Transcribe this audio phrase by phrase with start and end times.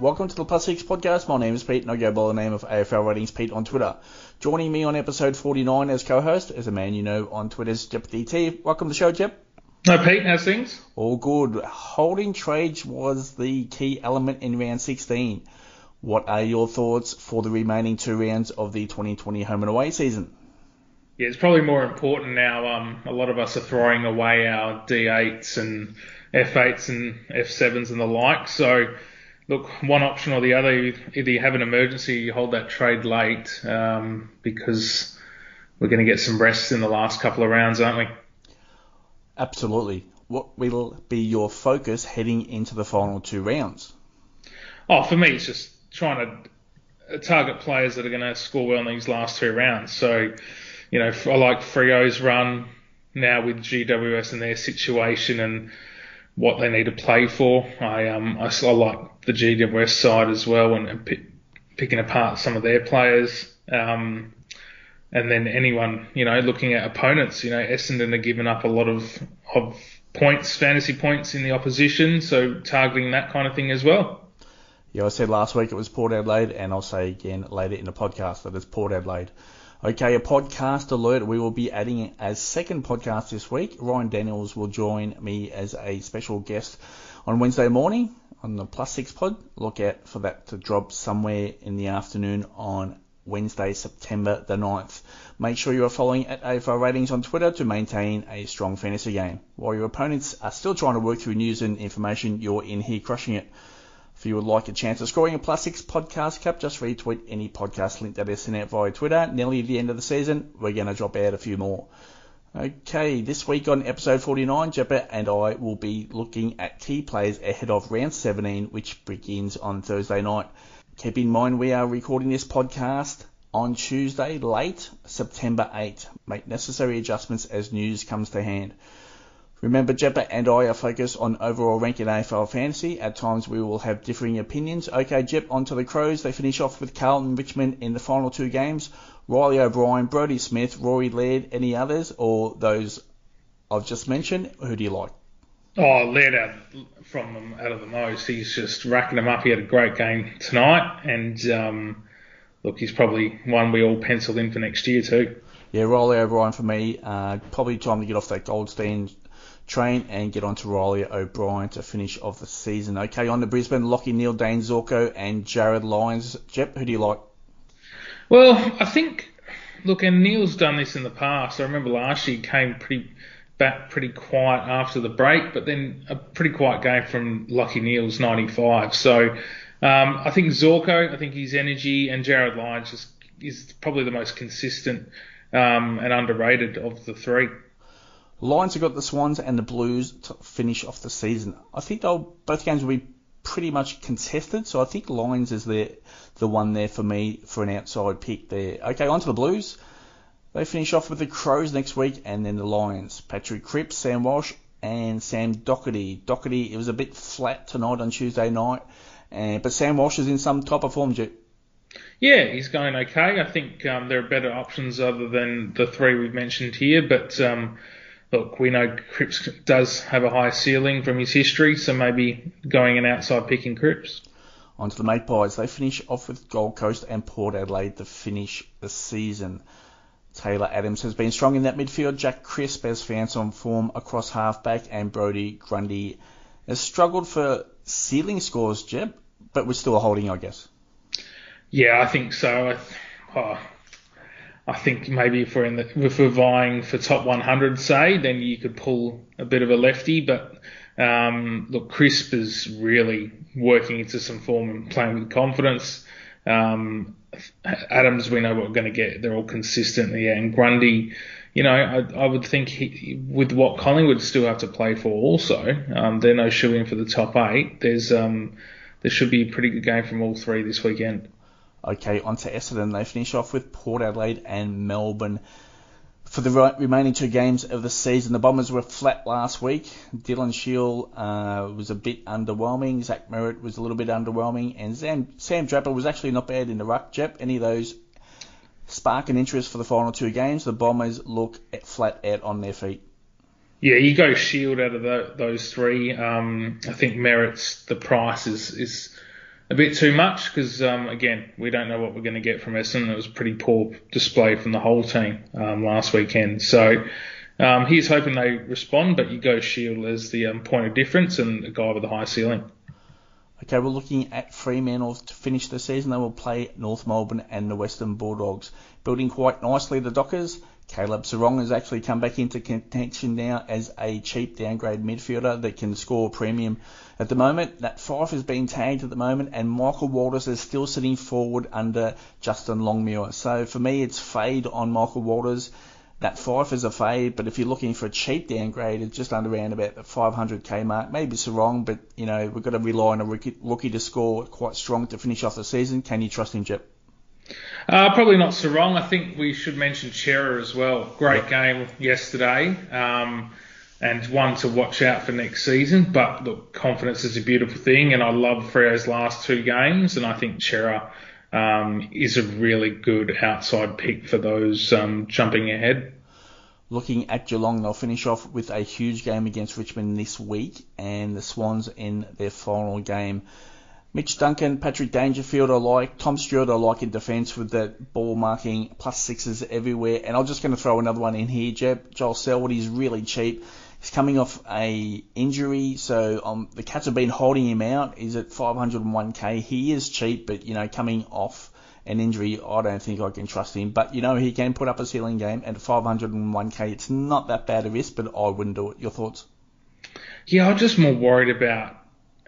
[0.00, 1.26] Welcome to the Plus Six podcast.
[1.28, 3.64] My name is Pete and I go by the name of AFL Ratings Pete on
[3.64, 3.96] Twitter.
[4.38, 8.06] Joining me on episode 49 as co-host is a man you know on Twitter's Jep
[8.06, 8.62] DT.
[8.62, 9.44] Welcome to the show, Jep.
[9.88, 10.80] No, Pete, how's things?
[10.94, 11.64] All good.
[11.64, 15.42] Holding trades was the key element in round 16.
[16.00, 19.90] What are your thoughts for the remaining two rounds of the 2020 home and away
[19.90, 20.32] season?
[21.16, 22.68] Yeah, it's probably more important now.
[22.72, 25.96] Um, a lot of us are throwing away our D8s and
[26.32, 28.46] F8s and F7s and the like.
[28.46, 28.94] So,
[29.48, 33.04] look, one option or the other, either you have an emergency, you hold that trade
[33.04, 35.18] late um, because
[35.80, 38.08] we're going to get some rest in the last couple of rounds, aren't we?
[39.36, 40.04] Absolutely.
[40.28, 43.92] What will be your focus heading into the final two rounds?
[44.88, 46.42] Oh, for me, it's just trying
[47.08, 49.92] to target players that are going to score well in these last two rounds.
[49.92, 50.34] So,
[50.90, 52.68] you know, I like Freo's run
[53.14, 55.70] now with GWS and their situation and
[56.38, 57.66] what they need to play for.
[57.80, 61.26] I um I, I like the GWS side as well and, p-
[61.76, 63.54] picking apart some of their players.
[63.70, 64.32] Um,
[65.12, 68.68] and then anyone, you know, looking at opponents, you know, Essendon are giving up a
[68.68, 69.22] lot of
[69.54, 69.78] of
[70.14, 74.20] points, fantasy points in the opposition, so targeting that kind of thing as well.
[74.92, 77.84] Yeah, I said last week it was Port Adelaide, and I'll say again later in
[77.84, 79.30] the podcast that it's Port Adelaide.
[79.84, 81.26] Okay, a podcast alert.
[81.26, 83.76] We will be adding as second podcast this week.
[83.78, 86.78] Ryan Daniels will join me as a special guest
[87.28, 88.08] on Wednesday morning
[88.42, 89.36] on the Plus Six Pod.
[89.54, 95.02] Look out for that to drop somewhere in the afternoon on Wednesday, September the 9th.
[95.38, 99.12] Make sure you are following at AFL Ratings on Twitter to maintain a strong fantasy
[99.12, 99.40] game.
[99.56, 103.00] While your opponents are still trying to work through news and information, you're in here
[103.00, 103.52] crushing it.
[104.16, 107.20] If you would like a chance of scoring a Plus Six podcast cap, just retweet
[107.28, 109.28] any podcast link that is sent out via Twitter.
[109.30, 111.88] Nearly the end of the season, we're going to drop out a few more.
[112.56, 117.38] Okay, this week on episode 49, Jepper and I will be looking at key players
[117.42, 120.46] ahead of round 17, which begins on Thursday night.
[120.96, 123.22] Keep in mind we are recording this podcast
[123.52, 126.08] on Tuesday, late September 8.
[126.26, 128.72] Make necessary adjustments as news comes to hand.
[129.60, 132.98] Remember, Jeppa and I are focused on overall ranking AFL fantasy.
[132.98, 134.88] At times we will have differing opinions.
[134.88, 136.22] Okay, Jep, on to the Crows.
[136.22, 138.88] They finish off with Carlton Richmond in the final two games.
[139.28, 143.00] Reilly O'Brien, Brodie Smith, Rory Laird, any others, or those
[143.70, 144.50] I've just mentioned?
[144.60, 145.10] Who do you like?
[145.76, 146.54] Oh, Laird out
[147.04, 148.26] from them out of the most.
[148.26, 149.42] He's just racking them up.
[149.42, 152.04] He had a great game tonight, and um,
[152.64, 155.36] look, he's probably one we all penciled in for next year too.
[155.72, 156.98] Yeah, Reilly O'Brien for me.
[157.02, 159.10] Uh, probably time to get off that Goldstein
[159.66, 162.96] train and get on to Reilly O'Brien to finish off the season.
[162.96, 166.36] Okay, on to Brisbane, Lachie Neale, Dane Zorko, and Jarryd Lyons.
[166.48, 167.18] Jep, who do you like?
[168.28, 169.32] Well, I think,
[169.84, 171.60] look, and Neale's done this in the past.
[171.60, 173.10] I remember last year he came pretty
[173.58, 178.20] back pretty quiet after the break, but then a pretty quiet game from Lachie Neale's
[178.20, 178.94] 95.
[178.94, 179.38] So um,
[180.24, 183.06] I think Zorko, I think his energy and Jarryd Lyons is,
[183.40, 185.08] is probably the most consistent
[185.52, 187.48] um, and underrated of the three.
[188.40, 191.56] Lions have got the Swans and the Blues to finish off the season.
[191.74, 193.06] I think they'll both games will be
[193.48, 195.90] pretty much contested, so I think Lyons is the
[196.36, 198.78] the one there for me for an outside pick there.
[198.90, 199.78] Okay, on to the Blues.
[200.52, 203.22] They finish off with the Crows next week and then the Lions.
[203.22, 206.20] Patrick Cripps, Sam Walsh, and Sam Docherty.
[206.20, 208.82] Docherty, it was a bit flat tonight on Tuesday night,
[209.30, 211.30] and, but Sam Walsh is in some type of form, Jet.
[212.20, 213.40] Yeah, he's going okay.
[213.40, 217.40] I think um, there are better options other than the three we've mentioned here, but
[217.40, 217.78] um,
[218.32, 222.98] look, we know Cripps does have a high ceiling from his history, so maybe going
[222.98, 224.22] an outside pick in Cripps.
[224.78, 225.56] On to the Magpies.
[225.56, 229.62] They finish off with Gold Coast and Port Adelaide to finish the season.
[230.34, 232.16] Taylor Adams has been strong in that midfield.
[232.16, 236.20] Jack Crisp has found some form across halfback, and Brodie Grundy
[236.68, 239.14] has struggled for ceiling scores, Jeb,
[239.52, 240.68] but we're still holding, I guess.
[241.70, 242.68] Yeah, I think so.
[242.68, 242.98] I, th-
[243.34, 243.58] oh,
[244.68, 248.42] I think maybe if we're in the if we're vying for top 100, say, then
[248.42, 250.20] you could pull a bit of a lefty.
[250.20, 250.58] But
[250.98, 256.04] um, look, Crisp is really working into some form and playing with confidence.
[256.44, 257.16] Um,
[257.64, 259.22] Adams, we know what we're going to get.
[259.22, 260.18] They're all consistent.
[260.18, 261.14] Yeah, and Grundy,
[261.54, 265.08] you know, I, I would think he, with what Collingwood still have to play for,
[265.08, 267.80] also, um, they're no shoe in for the top eight.
[267.80, 268.58] There's um,
[269.00, 271.28] there should be a pretty good game from all three this weekend.
[271.84, 272.92] Okay, on to Essendon.
[272.92, 275.40] They finish off with Port Adelaide and Melbourne.
[276.24, 279.90] For the remaining two games of the season, the Bombers were flat last week.
[280.14, 283.02] Dylan Shiel uh, was a bit underwhelming.
[283.02, 284.74] Zach Merrett was a little bit underwhelming.
[284.76, 287.12] And Sam, Sam Draper was actually not bad in the ruck.
[287.12, 287.94] Jep, any of those
[288.88, 290.64] spark an interest for the final two games?
[290.64, 293.02] The Bombers look flat out on their feet.
[293.80, 296.14] Yeah, you go Shiel out of the, those three.
[296.14, 299.18] Um, I think Merrett's the price is is
[299.70, 302.62] a bit too much because um, again we don't know what we're going to get
[302.62, 303.10] from Essendon.
[303.10, 306.62] It was a pretty poor display from the whole team um, last weekend.
[306.62, 307.04] So
[307.58, 311.38] um, he's hoping they respond, but you go Shiel as the um, point of difference
[311.38, 312.70] and a guy with a high ceiling.
[313.64, 316.12] Okay, we're looking at Fremantle to finish the season.
[316.12, 318.70] They will play North Melbourne and the Western Bulldogs.
[319.02, 320.60] Building quite nicely, the Dockers.
[320.88, 325.76] Caleb Serong has actually come back into contention now as a cheap downgrade midfielder that
[325.76, 326.78] can score premium
[327.18, 327.82] at the moment.
[327.82, 331.68] Nat Fyfe is being tagged at the moment, and Michael Walters is still sitting forward
[331.72, 333.32] under Justin Longmuir.
[333.32, 335.70] So for me, it's fade on Michael Walters.
[336.22, 339.32] Nat Fyfe is a fade, but if you're looking for a cheap downgrade, it's just
[339.32, 341.12] under around about the 500k mark.
[341.12, 344.00] Maybe it's wrong, but you know we've got to rely on a rookie, rookie to
[344.00, 346.00] score quite strong to finish off the season.
[346.00, 346.84] Can you trust him, Jep?
[347.88, 348.96] Uh, probably not so wrong.
[348.96, 351.04] I think we should mention Cerra as well.
[351.18, 353.54] Great game yesterday, um,
[354.00, 356.04] and one to watch out for next season.
[356.12, 360.26] But look, confidence is a beautiful thing, and I love Freo's last two games, and
[360.26, 361.10] I think Cerra
[361.52, 366.12] um, is a really good outside pick for those um, jumping ahead.
[366.90, 371.36] Looking at Geelong, they'll finish off with a huge game against Richmond this week, and
[371.36, 373.42] the Swans in their final game.
[374.14, 378.36] Mitch Duncan, Patrick Dangerfield I like, Tom Stewart I like in defence with the ball
[378.36, 380.22] marking plus sixes everywhere.
[380.24, 382.14] And I'm just going to throw another one in here, Jeb.
[382.14, 383.64] Joel Selwood is really cheap.
[384.00, 388.16] He's coming off a injury, so um, the Cats have been holding him out.
[388.16, 389.60] He's at 501k.
[389.60, 391.70] He is cheap, but you know coming off
[392.06, 393.90] an injury, I don't think I can trust him.
[393.90, 396.92] But you know he can put up a ceiling game at 501k.
[396.92, 399.00] It's not that bad a risk, but I wouldn't do it.
[399.00, 399.44] Your thoughts?
[400.46, 401.96] Yeah, I'm just more worried about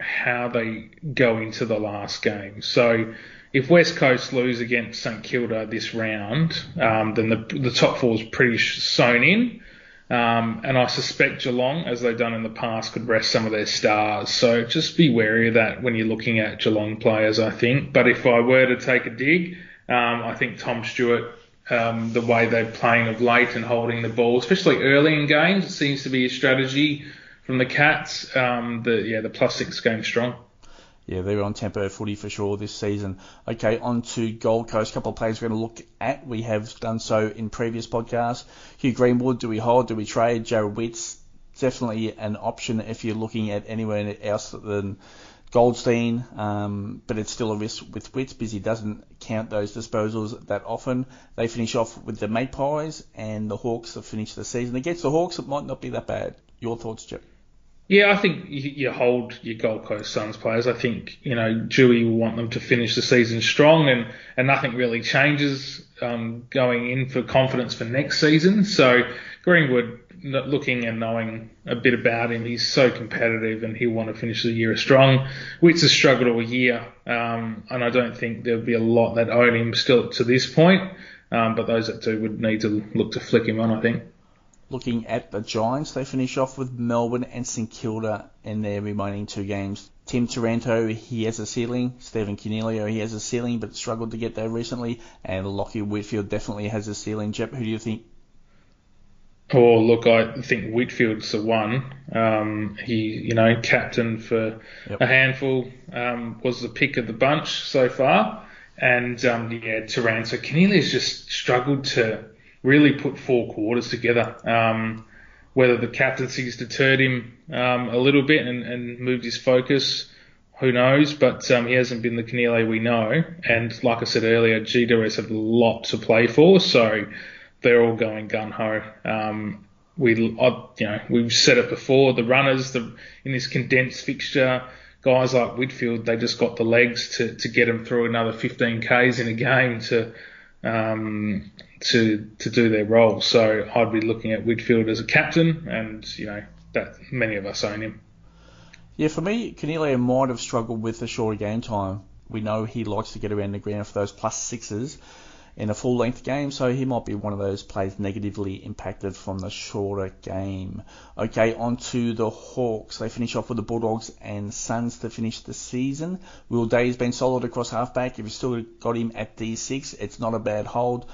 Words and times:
how 0.00 0.48
they 0.48 0.90
go 1.14 1.38
into 1.38 1.66
the 1.66 1.78
last 1.78 2.22
game. 2.22 2.62
So 2.62 3.14
if 3.52 3.68
West 3.68 3.96
Coast 3.96 4.32
lose 4.32 4.60
against 4.60 5.02
St 5.02 5.22
Kilda 5.22 5.66
this 5.66 5.94
round, 5.94 6.60
um, 6.80 7.14
then 7.14 7.28
the, 7.28 7.58
the 7.58 7.70
top 7.70 7.98
four 7.98 8.14
is 8.14 8.22
pretty 8.22 8.58
sewn 8.58 9.22
in. 9.22 9.62
Um, 10.08 10.62
and 10.64 10.76
I 10.76 10.86
suspect 10.88 11.44
Geelong, 11.44 11.84
as 11.84 12.00
they've 12.00 12.18
done 12.18 12.34
in 12.34 12.42
the 12.42 12.48
past, 12.48 12.92
could 12.92 13.06
rest 13.06 13.30
some 13.30 13.46
of 13.46 13.52
their 13.52 13.66
stars. 13.66 14.28
So 14.28 14.64
just 14.64 14.96
be 14.96 15.08
wary 15.12 15.48
of 15.48 15.54
that 15.54 15.82
when 15.82 15.94
you're 15.94 16.08
looking 16.08 16.40
at 16.40 16.60
Geelong 16.60 16.96
players, 16.96 17.38
I 17.38 17.50
think. 17.50 17.92
But 17.92 18.08
if 18.08 18.26
I 18.26 18.40
were 18.40 18.66
to 18.66 18.76
take 18.76 19.06
a 19.06 19.10
dig, 19.10 19.56
um, 19.88 20.22
I 20.22 20.34
think 20.34 20.58
Tom 20.58 20.84
Stewart, 20.84 21.36
um, 21.68 22.12
the 22.12 22.20
way 22.20 22.46
they're 22.46 22.64
playing 22.64 23.06
of 23.06 23.20
late 23.20 23.54
and 23.54 23.64
holding 23.64 24.02
the 24.02 24.08
ball, 24.08 24.38
especially 24.40 24.82
early 24.82 25.14
in 25.14 25.26
games, 25.26 25.64
it 25.64 25.70
seems 25.70 26.02
to 26.02 26.08
be 26.08 26.26
a 26.26 26.30
strategy 26.30 27.04
from 27.44 27.58
the 27.58 27.66
Cats. 27.66 28.34
Um, 28.36 28.82
the 28.82 29.02
yeah, 29.02 29.20
the 29.20 29.30
plus 29.30 29.56
six 29.56 29.80
going 29.80 30.02
strong. 30.04 30.34
Yeah, 31.06 31.22
they're 31.22 31.42
on 31.42 31.54
tempo 31.54 31.88
footy 31.88 32.14
for 32.14 32.30
sure 32.30 32.56
this 32.56 32.72
season. 32.72 33.18
Okay, 33.48 33.78
on 33.78 34.02
to 34.02 34.30
Gold 34.30 34.68
Coast. 34.68 34.92
A 34.92 34.94
couple 34.94 35.10
of 35.10 35.16
players 35.16 35.42
we're 35.42 35.48
going 35.48 35.58
to 35.58 35.66
look 35.66 35.82
at. 36.00 36.26
We 36.26 36.42
have 36.42 36.78
done 36.78 37.00
so 37.00 37.26
in 37.26 37.50
previous 37.50 37.88
podcasts. 37.88 38.44
Hugh 38.76 38.92
Greenwood, 38.92 39.40
do 39.40 39.48
we 39.48 39.58
hold? 39.58 39.88
Do 39.88 39.96
we 39.96 40.04
trade? 40.04 40.44
Jarrod 40.44 40.74
Witts, 40.74 41.18
definitely 41.58 42.16
an 42.16 42.36
option 42.36 42.80
if 42.80 43.04
you're 43.04 43.16
looking 43.16 43.50
at 43.50 43.64
anywhere 43.66 44.16
else 44.22 44.52
than 44.52 44.98
Goldstein, 45.50 46.24
um, 46.36 47.02
but 47.08 47.18
it's 47.18 47.32
still 47.32 47.50
a 47.50 47.56
risk 47.56 47.84
with 47.92 48.14
Witts 48.14 48.32
because 48.32 48.52
he 48.52 48.60
doesn't 48.60 49.04
count 49.18 49.50
those 49.50 49.74
disposals 49.74 50.46
that 50.46 50.62
often. 50.64 51.06
They 51.34 51.48
finish 51.48 51.74
off 51.74 52.00
with 52.04 52.20
the 52.20 52.28
Magpies 52.28 53.04
and 53.16 53.50
the 53.50 53.56
Hawks 53.56 53.94
to 53.94 54.02
finish 54.02 54.34
the 54.34 54.44
season. 54.44 54.76
Against 54.76 55.02
the 55.02 55.10
Hawks, 55.10 55.40
it 55.40 55.48
might 55.48 55.64
not 55.64 55.80
be 55.80 55.88
that 55.90 56.06
bad. 56.06 56.36
Your 56.60 56.76
thoughts, 56.76 57.04
Chip? 57.06 57.24
Yeah, 57.90 58.12
I 58.12 58.16
think 58.16 58.44
you, 58.48 58.92
hold 58.92 59.36
your 59.42 59.56
Gold 59.56 59.84
Coast 59.84 60.12
Suns 60.12 60.36
players. 60.36 60.68
I 60.68 60.74
think 60.74 61.18
you 61.24 61.34
know 61.34 61.58
Dewey 61.58 62.04
will 62.04 62.18
want 62.18 62.36
them 62.36 62.48
to 62.50 62.60
finish 62.60 62.94
the 62.94 63.02
season 63.02 63.40
strong, 63.42 63.88
and 63.88 64.06
and 64.36 64.46
nothing 64.46 64.76
really 64.76 65.02
changes 65.02 65.84
um, 66.00 66.46
going 66.50 66.88
in 66.88 67.08
for 67.08 67.22
confidence 67.22 67.74
for 67.74 67.84
next 67.84 68.20
season. 68.20 68.62
So 68.64 69.02
Greenwood, 69.42 69.98
looking 70.22 70.84
and 70.84 71.00
knowing 71.00 71.50
a 71.66 71.74
bit 71.74 71.94
about 71.94 72.30
him, 72.30 72.44
he's 72.44 72.68
so 72.68 72.92
competitive, 72.92 73.64
and 73.64 73.76
he'll 73.76 73.90
want 73.90 74.08
to 74.08 74.14
finish 74.14 74.44
the 74.44 74.52
year 74.52 74.76
strong. 74.76 75.26
Witts 75.60 75.82
has 75.82 75.90
struggled 75.90 76.28
all 76.28 76.40
year, 76.40 76.86
um, 77.08 77.64
and 77.70 77.82
I 77.82 77.90
don't 77.90 78.16
think 78.16 78.44
there'll 78.44 78.62
be 78.62 78.74
a 78.74 78.78
lot 78.78 79.14
that 79.16 79.30
own 79.30 79.56
him 79.56 79.74
still 79.74 80.10
to 80.10 80.22
this 80.22 80.46
point. 80.46 80.92
Um, 81.32 81.56
but 81.56 81.66
those 81.66 81.88
that 81.88 82.02
do 82.02 82.20
would 82.20 82.40
need 82.40 82.60
to 82.60 82.84
look 82.94 83.12
to 83.12 83.20
flick 83.20 83.46
him 83.46 83.58
on, 83.58 83.72
I 83.72 83.80
think. 83.80 84.02
Looking 84.70 85.08
at 85.08 85.32
the 85.32 85.40
Giants, 85.40 85.92
they 85.92 86.04
finish 86.04 86.36
off 86.38 86.56
with 86.56 86.72
Melbourne 86.72 87.24
and 87.24 87.44
St 87.44 87.68
Kilda 87.68 88.30
in 88.44 88.62
their 88.62 88.80
remaining 88.80 89.26
two 89.26 89.44
games. 89.44 89.90
Tim 90.06 90.28
Taranto, 90.28 90.86
he 90.86 91.24
has 91.24 91.40
a 91.40 91.46
ceiling. 91.46 91.96
Stephen 91.98 92.36
Coniglio, 92.36 92.88
he 92.88 93.00
has 93.00 93.12
a 93.12 93.20
ceiling, 93.20 93.58
but 93.58 93.74
struggled 93.74 94.12
to 94.12 94.16
get 94.16 94.36
there 94.36 94.48
recently. 94.48 95.00
And 95.24 95.44
Lachie 95.44 95.86
Whitfield 95.86 96.28
definitely 96.28 96.68
has 96.68 96.86
a 96.86 96.94
ceiling. 96.94 97.32
Jep, 97.32 97.52
who 97.52 97.64
do 97.64 97.70
you 97.70 97.78
think? 97.80 98.04
Oh, 99.52 99.80
look, 99.80 100.06
I 100.06 100.40
think 100.40 100.72
Whitfield's 100.72 101.32
the 101.32 101.42
one. 101.42 101.92
Um, 102.12 102.76
he, 102.84 102.94
you 102.94 103.34
know, 103.34 103.60
captain 103.60 104.18
for 104.18 104.60
yep. 104.88 105.00
a 105.00 105.06
handful, 105.06 105.68
um, 105.92 106.40
was 106.44 106.62
the 106.62 106.68
pick 106.68 106.96
of 106.96 107.08
the 107.08 107.12
bunch 107.12 107.48
so 107.48 107.88
far. 107.88 108.46
And 108.78 109.22
um, 109.24 109.50
yeah, 109.50 109.86
Taranto, 109.86 110.36
Coniglio's 110.36 110.92
just 110.92 111.30
struggled 111.30 111.84
to 111.86 112.24
really 112.62 112.92
put 112.92 113.18
four 113.18 113.52
quarters 113.52 113.88
together. 113.88 114.36
Um, 114.44 115.04
whether 115.52 115.76
the 115.76 115.88
captaincy's 115.88 116.56
deterred 116.56 117.00
him 117.00 117.36
um, 117.52 117.88
a 117.88 117.96
little 117.96 118.22
bit 118.22 118.46
and, 118.46 118.62
and, 118.62 119.00
moved 119.00 119.24
his 119.24 119.36
focus, 119.36 120.08
who 120.60 120.70
knows? 120.70 121.12
But 121.12 121.50
um, 121.50 121.66
he 121.66 121.74
hasn't 121.74 122.02
been 122.02 122.16
the 122.16 122.22
Coniglio 122.22 122.68
we 122.68 122.78
know. 122.78 123.24
And 123.42 123.82
like 123.82 124.00
I 124.00 124.04
said 124.04 124.22
earlier, 124.22 124.60
GWS 124.60 125.16
have 125.16 125.30
a 125.30 125.34
lot 125.34 125.84
to 125.84 125.98
play 125.98 126.28
for, 126.28 126.60
so 126.60 127.06
they're 127.62 127.82
all 127.82 127.96
going 127.96 128.28
gun 128.28 128.52
ho. 128.52 128.82
Um, 129.04 129.66
we, 129.96 130.14
you 130.14 130.36
know, 130.80 131.00
we've 131.10 131.32
said 131.32 131.58
it 131.58 131.68
before. 131.68 132.14
The 132.14 132.24
runners, 132.24 132.72
the 132.72 132.94
in 133.24 133.32
this 133.32 133.46
condensed 133.46 134.04
fixture, 134.04 134.62
guys 135.02 135.34
like 135.34 135.56
Whitfield, 135.56 136.06
they 136.06 136.16
just 136.16 136.38
got 136.38 136.56
the 136.56 136.64
legs 136.64 137.16
to, 137.16 137.34
to 137.34 137.48
get 137.48 137.66
them 137.66 137.84
through 137.84 138.06
another 138.06 138.32
15 138.32 138.80
k's 138.82 139.18
in 139.18 139.28
a 139.28 139.32
game 139.34 139.80
to 139.80 140.12
um, 140.62 141.50
to 141.80 142.30
to 142.38 142.50
do 142.50 142.68
their 142.68 142.84
role. 142.84 143.20
So 143.20 143.68
I'd 143.74 143.92
be 143.92 144.00
looking 144.00 144.32
at 144.32 144.44
Whitfield 144.44 144.88
as 144.88 145.00
a 145.00 145.04
captain, 145.04 145.68
and 145.68 146.18
you 146.18 146.26
know 146.26 146.42
that 146.72 146.94
many 147.10 147.36
of 147.36 147.46
us 147.46 147.64
own 147.64 147.82
him. 147.82 148.00
Yeah, 148.96 149.08
for 149.08 149.22
me, 149.22 149.52
Coniglio 149.52 149.98
might 149.98 150.28
have 150.28 150.40
struggled 150.40 150.82
with 150.82 151.00
the 151.00 151.06
shorter 151.06 151.38
game 151.38 151.62
time. 151.62 152.02
We 152.28 152.40
know 152.40 152.64
he 152.64 152.84
likes 152.84 153.12
to 153.12 153.18
get 153.18 153.32
around 153.32 153.52
the 153.52 153.58
ground 153.58 153.86
for 153.86 153.94
those 153.94 154.12
plus 154.12 154.36
sixes 154.36 154.98
in 155.56 155.68
a 155.68 155.74
full 155.74 155.96
length 155.96 156.22
game, 156.22 156.50
so 156.50 156.72
he 156.72 156.84
might 156.84 157.04
be 157.04 157.14
one 157.14 157.32
of 157.32 157.38
those 157.38 157.62
players 157.62 157.98
negatively 157.98 158.54
impacted 158.54 159.16
from 159.16 159.38
the 159.38 159.50
shorter 159.50 160.14
game. 160.22 160.82
Okay, 161.18 161.54
on 161.54 161.76
to 161.76 162.12
the 162.12 162.30
Hawks. 162.30 162.98
They 162.98 163.08
finish 163.08 163.34
off 163.36 163.48
with 163.48 163.56
the 163.56 163.62
Bulldogs 163.62 164.12
and 164.20 164.54
Suns 164.54 164.98
to 164.98 165.10
finish 165.10 165.40
the 165.40 165.54
season. 165.54 166.20
Will 166.48 166.66
Day's 166.66 166.96
been 166.96 167.12
solid 167.12 167.44
across 167.44 167.70
halfback. 167.70 168.18
If 168.18 168.24
you 168.26 168.30
still 168.30 168.62
got 168.62 168.96
him 168.96 169.12
at 169.14 169.36
D6, 169.36 169.96
it's 169.98 170.20
not 170.20 170.34
a 170.34 170.38
bad 170.38 170.66
hold. 170.66 171.10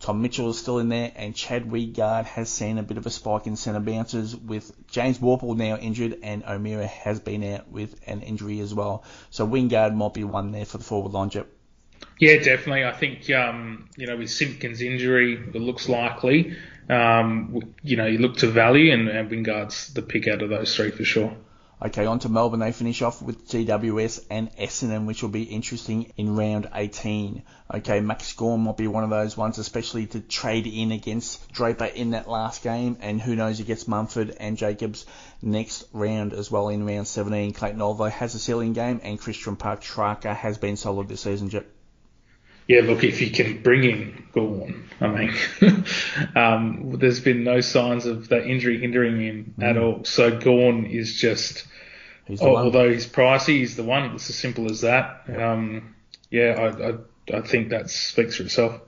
Tom 0.00 0.22
Mitchell 0.22 0.50
is 0.50 0.58
still 0.58 0.78
in 0.78 0.88
there, 0.88 1.10
and 1.16 1.34
Chad 1.34 1.64
Wingard 1.70 2.24
has 2.24 2.48
seen 2.48 2.78
a 2.78 2.82
bit 2.82 2.98
of 2.98 3.06
a 3.06 3.10
spike 3.10 3.46
in 3.46 3.56
centre 3.56 3.80
bounces 3.80 4.36
with 4.36 4.72
James 4.86 5.18
Worpel 5.18 5.56
now 5.56 5.76
injured, 5.76 6.18
and 6.22 6.44
O'Meara 6.44 6.86
has 6.86 7.20
been 7.20 7.42
out 7.42 7.68
with 7.68 7.94
an 8.06 8.22
injury 8.22 8.60
as 8.60 8.72
well. 8.72 9.02
So 9.30 9.46
Wingard 9.46 9.94
might 9.94 10.14
be 10.14 10.24
one 10.24 10.52
there 10.52 10.64
for 10.64 10.78
the 10.78 10.84
forward 10.84 11.12
line, 11.12 11.30
Chip. 11.30 11.52
Yeah, 12.20 12.36
definitely. 12.38 12.84
I 12.84 12.92
think 12.92 13.28
um, 13.30 13.88
you 13.96 14.06
know 14.06 14.16
with 14.16 14.30
Simpkins' 14.30 14.82
injury, 14.82 15.34
it 15.34 15.60
looks 15.60 15.88
likely. 15.88 16.56
Um, 16.88 17.74
you 17.82 17.96
know, 17.96 18.06
you 18.06 18.18
look 18.18 18.38
to 18.38 18.46
value, 18.46 18.92
and, 18.92 19.08
and 19.08 19.30
Wingard's 19.30 19.92
the 19.92 20.02
pick 20.02 20.26
out 20.28 20.42
of 20.42 20.48
those 20.48 20.74
three 20.74 20.90
for 20.90 21.04
sure. 21.04 21.36
Okay, 21.80 22.06
on 22.06 22.18
to 22.20 22.28
Melbourne. 22.28 22.58
They 22.58 22.72
finish 22.72 23.02
off 23.02 23.22
with 23.22 23.48
GWS 23.48 24.24
and 24.30 24.50
Essendon, 24.56 25.06
which 25.06 25.22
will 25.22 25.28
be 25.28 25.44
interesting 25.44 26.12
in 26.16 26.34
round 26.34 26.68
18. 26.74 27.42
Okay, 27.72 28.00
Max 28.00 28.32
Gawn 28.32 28.60
might 28.60 28.76
be 28.76 28.88
one 28.88 29.04
of 29.04 29.10
those 29.10 29.36
ones, 29.36 29.58
especially 29.58 30.06
to 30.06 30.20
trade 30.20 30.66
in 30.66 30.90
against 30.90 31.52
Draper 31.52 31.84
in 31.84 32.10
that 32.10 32.28
last 32.28 32.64
game, 32.64 32.96
and 33.00 33.20
who 33.20 33.36
knows, 33.36 33.58
he 33.58 33.64
gets 33.64 33.86
Mumford 33.86 34.36
and 34.40 34.56
Jacobs 34.56 35.06
next 35.40 35.84
round 35.92 36.32
as 36.32 36.50
well 36.50 36.68
in 36.68 36.84
round 36.84 37.06
17. 37.06 37.52
Clayton 37.52 37.80
Oliver 37.80 38.10
has 38.10 38.34
a 38.34 38.40
ceiling 38.40 38.72
game, 38.72 39.00
and 39.04 39.20
Christian 39.20 39.54
Park 39.54 39.82
Petracca 39.82 40.34
has 40.34 40.58
been 40.58 40.76
solid 40.76 41.06
this 41.06 41.20
season, 41.20 41.48
yeah, 42.68 42.82
look, 42.82 43.02
if 43.02 43.22
you 43.22 43.30
can 43.30 43.62
bring 43.62 43.82
in 43.82 44.24
Gawn, 44.32 44.84
I 45.00 45.06
mean, 45.08 45.84
um, 46.36 46.98
there's 46.98 47.20
been 47.20 47.42
no 47.42 47.62
signs 47.62 48.04
of 48.04 48.28
that 48.28 48.46
injury 48.46 48.78
hindering 48.78 49.18
him 49.20 49.54
mm. 49.58 49.64
at 49.64 49.78
all. 49.78 50.04
So 50.04 50.38
Gawn 50.38 50.84
is 50.84 51.18
just, 51.18 51.66
oh, 52.40 52.56
although 52.56 52.90
he's 52.90 53.06
pricey, 53.06 53.60
he's 53.60 53.76
the 53.76 53.84
one. 53.84 54.04
It's 54.14 54.28
as 54.28 54.36
simple 54.36 54.70
as 54.70 54.82
that. 54.82 55.24
Yeah, 55.26 55.52
um, 55.52 55.94
yeah 56.30 56.54
I, 56.58 56.88
I, 56.90 57.38
I 57.38 57.40
think 57.40 57.70
that 57.70 57.88
speaks 57.88 58.36
for 58.36 58.42
itself. 58.42 58.82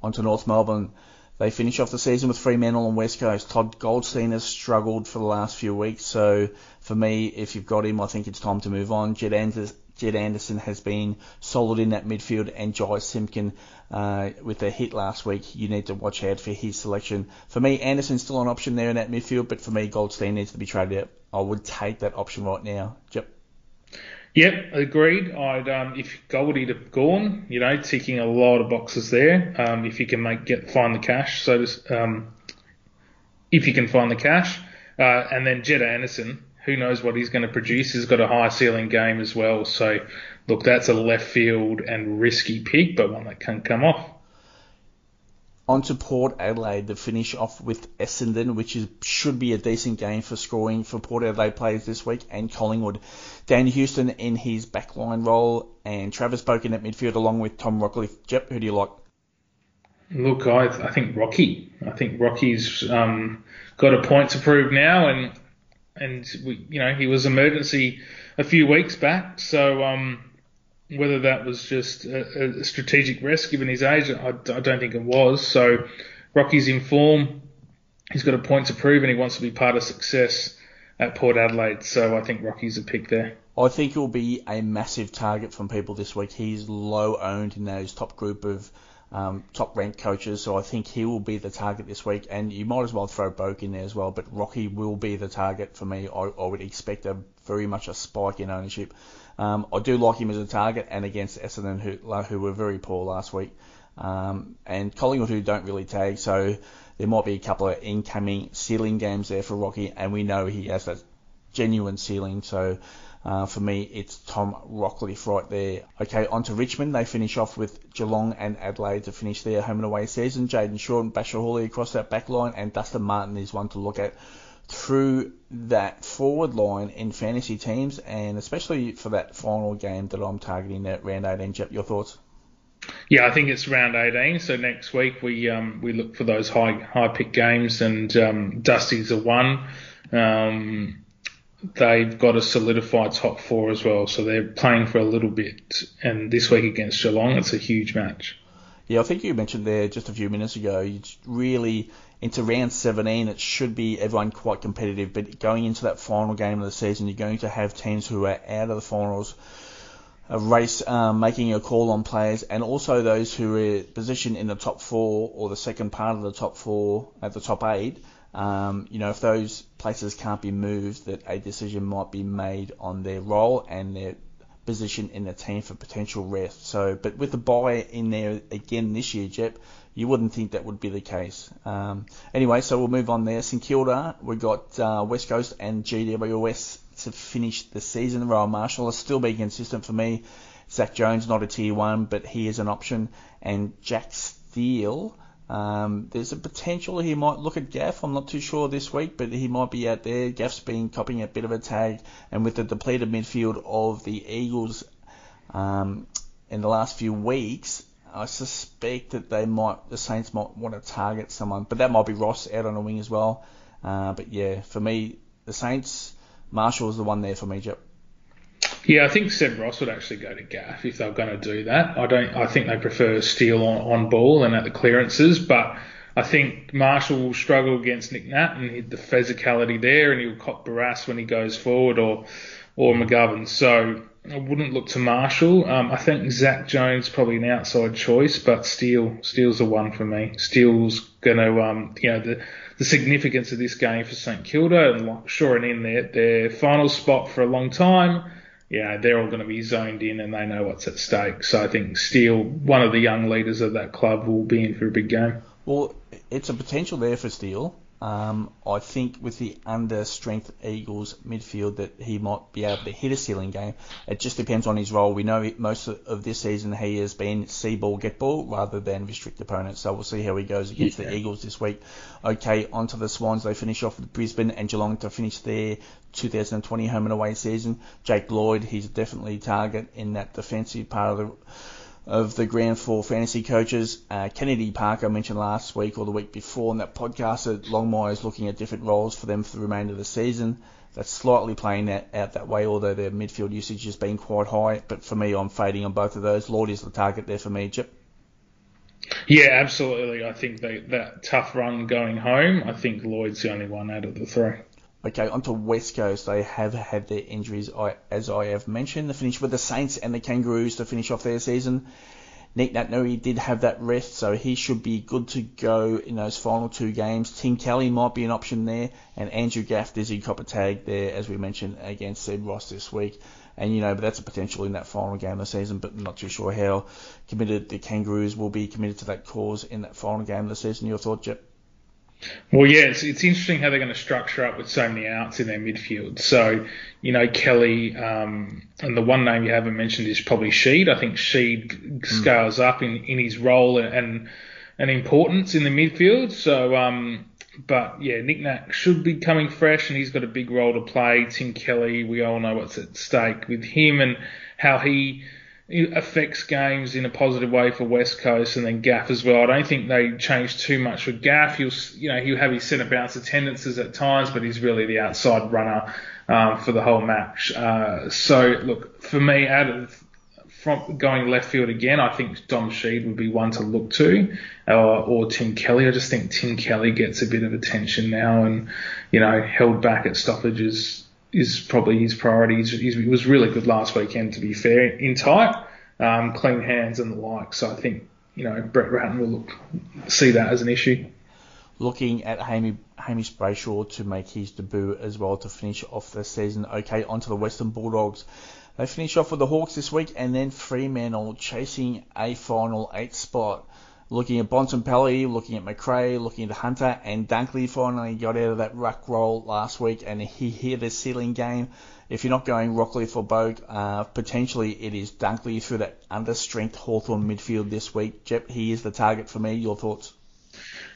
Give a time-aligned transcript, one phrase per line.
[0.00, 0.92] On to North Melbourne.
[1.38, 3.50] They finish off the season with Fremantle and West Coast.
[3.50, 7.84] Todd Goldstein has struggled for the last few weeks, so for me, if you've got
[7.84, 9.16] him, I think it's time to move on.
[9.16, 13.52] Jed Anders, Jed Anderson has been solid in that midfield, and Jy Simpkin
[13.90, 15.54] uh, with a hit last week.
[15.54, 17.28] You need to watch out for his selection.
[17.48, 20.52] For me, Anderson's still an option there in that midfield, but for me, Goldstein needs
[20.52, 21.08] to be traded out.
[21.32, 22.96] I would take that option right now.
[23.12, 23.28] Yep.
[24.34, 25.32] Yep, agreed.
[25.32, 29.54] I'd um, if Goldie to Gawn, you know, ticking a lot of boxes there.
[29.56, 32.34] Um, if you can make get find the cash, so um,
[33.52, 34.58] if you can find the cash,
[34.98, 37.92] uh, and then Jed Anderson, who knows what he's going to produce.
[37.92, 39.64] He's got a high ceiling game as well.
[39.64, 39.98] So,
[40.48, 44.10] look, that's a left field and risky pick, but one that can come off.
[45.66, 49.98] On to Port Adelaide to finish off with Essendon, which is, should be a decent
[49.98, 53.00] game for scoring for Port Adelaide players this week, and Collingwood.
[53.46, 57.80] Dan Houston in his backline role, and Travis Boak in at midfield along with Tom
[57.80, 58.26] Rockliff.
[58.26, 58.90] Jep, who do you like?
[60.10, 61.72] Look, I, I think Rocky.
[61.84, 63.42] I think Rocky's um,
[63.78, 65.32] got a point to prove now, and
[65.96, 68.00] and we, you know, he was emergency
[68.36, 69.38] a few weeks back.
[69.38, 70.32] So um,
[70.90, 74.94] whether that was just a, a, strategic risk given his age, I, I, don't think
[74.94, 75.46] it was.
[75.46, 75.86] So
[76.34, 77.42] Rocky's in form.
[78.12, 80.56] He's got a point to prove, and he wants to be part of success
[80.98, 81.82] at Port Adelaide.
[81.84, 83.36] So I think Rocky's a pick there.
[83.56, 86.32] I think he'll be a massive target from people this week.
[86.32, 88.70] He's low owned in those top group of
[89.14, 90.42] um, top ranked coaches.
[90.42, 93.06] So I think he will be the target this week, and you might as well
[93.06, 94.10] throw Boak in there as well.
[94.10, 96.08] But Rocky will be the target for me.
[96.08, 97.16] I, I would expect a
[97.46, 98.92] very much a spike in ownership.
[99.38, 102.80] Um, I do like him as a target, and against Essendon, who, who were very
[102.80, 103.52] poor last week,
[103.96, 106.18] um, and Collingwood, who don't really tag.
[106.18, 106.56] So
[106.98, 110.46] there might be a couple of incoming ceiling games there for Rocky, and we know
[110.46, 110.98] he has that
[111.52, 112.42] genuine ceiling.
[112.42, 112.78] So
[113.24, 115.82] uh, for me, it's Tom Rockliff right there.
[116.00, 116.94] Okay, on to Richmond.
[116.94, 120.48] They finish off with Geelong and Adelaide to finish their home and away season.
[120.48, 123.78] Jayden Short and Bachar Houli across that back line, and Dustin Martin is one to
[123.78, 124.14] look at
[124.68, 130.38] through that forward line in fantasy teams, and especially for that final game that I'm
[130.38, 131.54] targeting at round 18.
[131.54, 132.18] Jep, your thoughts?
[133.08, 134.38] Yeah, I think it's round 18.
[134.38, 138.60] So next week we um, we look for those high high pick games, and um,
[138.60, 139.66] Dusty's a one.
[140.12, 141.03] Um,
[141.74, 145.82] they've got a solidified top four as well, so they're playing for a little bit.
[146.02, 148.38] And this week against Geelong, it's a huge match.
[148.86, 150.86] Yeah, I think you mentioned there just a few minutes ago.
[151.26, 151.90] Really
[152.20, 155.12] into round 17, it should be everyone quite competitive.
[155.12, 158.26] But going into that final game of the season, you're going to have teams who
[158.26, 159.34] are out of the finals
[160.28, 164.46] a race um, making a call on players, and also those who are positioned in
[164.46, 168.02] the top four or the second part of the top four at the top eight
[168.34, 172.72] um, you know, if those places can't be moved, that a decision might be made
[172.80, 174.16] on their role and their
[174.66, 176.66] position in the team for potential rest.
[176.66, 179.58] So, but with the buy in there again this year, Jep,
[179.94, 181.48] you wouldn't think that would be the case.
[181.64, 183.42] Um, anyway, so we'll move on there.
[183.42, 188.26] St Kilda, we've got uh, West Coast and GWS to finish the season.
[188.26, 190.24] Rowan Marshall is still being consistent for me.
[190.70, 193.10] Zak Jones, not a tier one, but he is an option.
[193.42, 195.16] And Jack Steele,
[195.54, 198.02] um, there's a potential he might look at Gaff.
[198.02, 200.30] I'm not too sure this week, but he might be out there.
[200.30, 202.00] Gaff's been copying a bit of a tag,
[202.32, 204.82] and with the depleted midfield of the Eagles
[205.50, 206.08] um,
[206.50, 210.92] in the last few weeks, I suspect that they might, the Saints might want to
[210.92, 213.44] target someone, but that might be Ross out on a wing as well.
[213.84, 216.12] Uh, but yeah, for me, the Saints,
[216.50, 217.78] Marshall is the one there for me, Jep.
[218.86, 221.64] Yeah, I think Seb Ross would actually go to Gaff if they're going to do
[221.64, 221.96] that.
[221.96, 222.34] I don't.
[222.34, 225.76] I think they prefer Steele on, on ball and at the clearances, but
[226.16, 230.66] I think Marshall will struggle against Nick Nat and the physicality there, and he'll cop
[230.66, 232.26] Barrass when he goes forward or
[232.76, 233.48] or McGovern.
[233.48, 235.68] So I wouldn't look to Marshall.
[235.68, 240.04] Um, I think Zak Jones probably an outside choice, but Steele Steele's the one for
[240.04, 240.34] me.
[240.36, 242.44] Steele's going to um, you know the
[242.76, 247.30] the significance of this game for St Kilda and shoring in their their final spot
[247.30, 248.30] for a long time
[248.74, 251.44] yeah, they're all going to be zoned in and they know what's at stake.
[251.44, 254.74] So I think Steele, one of the young leaders of that club, will be in
[254.74, 255.42] for a big game.
[255.64, 255.94] Well,
[256.30, 257.78] it's a potential there for Steele.
[258.02, 262.90] Um, I think with the under strength Eagles midfield that he might be able to
[262.90, 263.74] hit a ceiling game.
[264.06, 265.14] It just depends on his role.
[265.14, 269.06] We know most of this season he has been see ball, get ball rather than
[269.06, 269.80] restrict opponents.
[269.80, 271.10] So we'll see how he goes against yeah.
[271.10, 271.80] the Eagles this week.
[272.22, 273.44] Okay, on to the Swans.
[273.44, 275.78] They finish off with Brisbane and Geelong to finish their
[276.14, 277.80] 2020 home and away season.
[278.02, 281.36] Jake Lloyd, he's definitely a target in that defensive part of the
[282.06, 284.02] of the ground for fantasy coaches.
[284.10, 288.12] Uh, Kennedy Parker mentioned last week or the week before in that podcast that Longmire
[288.12, 290.58] is looking at different roles for them for the remainder of the season.
[290.94, 294.82] That's slightly playing that, out that way, although their midfield usage has been quite high.
[294.86, 296.48] But for me, I'm fading on both of those.
[296.48, 297.92] Lloyd is the target there for me, Chip.
[299.26, 300.24] Yeah, absolutely.
[300.24, 304.04] I think they, that tough run going home, I think Lloyd's the only one out
[304.04, 304.52] of the three.
[305.06, 306.24] Okay, onto West Coast.
[306.24, 307.68] They have had their injuries,
[308.10, 309.10] as I have mentioned.
[309.10, 311.88] They finished with the Saints and the Kangaroos to finish off their season.
[312.54, 316.38] Nick Naitanui did have that rest, so he should be good to go in those
[316.38, 317.38] final two games.
[317.38, 321.28] Tim Kelly might be an option there, and Andrew Gaff, Dizzy Copper tag there, as
[321.28, 323.20] we mentioned, against Seb Ross this week.
[323.58, 325.94] And, you know, but that's a potential in that final game of the season, but
[325.94, 326.86] not too sure how
[327.28, 330.56] committed the Kangaroos will be committed to that cause in that final game of the
[330.56, 330.88] season.
[330.88, 331.42] Your thought, Jep?
[332.52, 335.40] Well, yeah, it's, it's interesting how they're going to structure up with so many outs
[335.40, 336.18] in their midfield.
[336.18, 336.66] So,
[337.00, 340.88] you know, Kelly, um, and the one name you haven't mentioned is probably Sheed.
[340.88, 342.06] I think Sheed mm.
[342.06, 344.28] scales up in, in his role and,
[344.78, 346.32] and importance in the midfield.
[346.32, 347.26] So, um,
[347.66, 350.80] but yeah, Nick Nat should be coming fresh and he's got a big role to
[350.80, 351.26] play.
[351.30, 354.16] Tim Kelly, we all know what's at stake with him and
[354.56, 355.24] how he
[355.68, 359.42] affects games in a positive way for West Coast and then Gaff as well.
[359.42, 361.56] I don't think they change too much with Gaff.
[361.56, 365.00] He'll, you know, he'll have his centre bounce attendances at times, but he's really the
[365.00, 365.94] outside runner
[366.28, 367.50] um, for the whole match.
[367.52, 370.04] Uh, so look, for me, out of
[370.64, 374.34] from going left field again, I think Dom Sheed would be one to look to,
[374.66, 375.86] or, or Tim Kelly.
[375.86, 378.70] I just think Tim Kelly gets a bit of attention now, and
[379.10, 381.03] you know, held back at stoppages
[381.34, 382.56] is probably his priority.
[382.56, 385.54] He's, he was really good last weekend, to be fair, in tight,
[385.98, 387.52] um, clean hands and the like.
[387.52, 389.56] So I think you know Brett Ratten will look,
[390.08, 391.06] see that as an issue.
[391.78, 396.22] Looking at Hamish, Hamish Brayshaw to make his debut as well to finish off the
[396.22, 396.64] season.
[396.66, 398.24] Okay, onto the Western Bulldogs.
[398.76, 403.14] They finish off with the Hawks this week and then Fremantle chasing a final eight
[403.14, 403.68] spot
[404.14, 408.58] looking at Bontempelli, looking at Macrae, looking at Hunter, and Dunkley finally got out of
[408.58, 411.70] that ruck role last week and he hit a ceiling game.
[412.08, 416.34] If you're not going Rockliff or Boak, uh, potentially it is Dunkley through that under
[416.34, 418.24] strength Hawthorn midfield this week.
[418.24, 419.54] Jep, he is the target for me.
[419.54, 420.12] Your thoughts?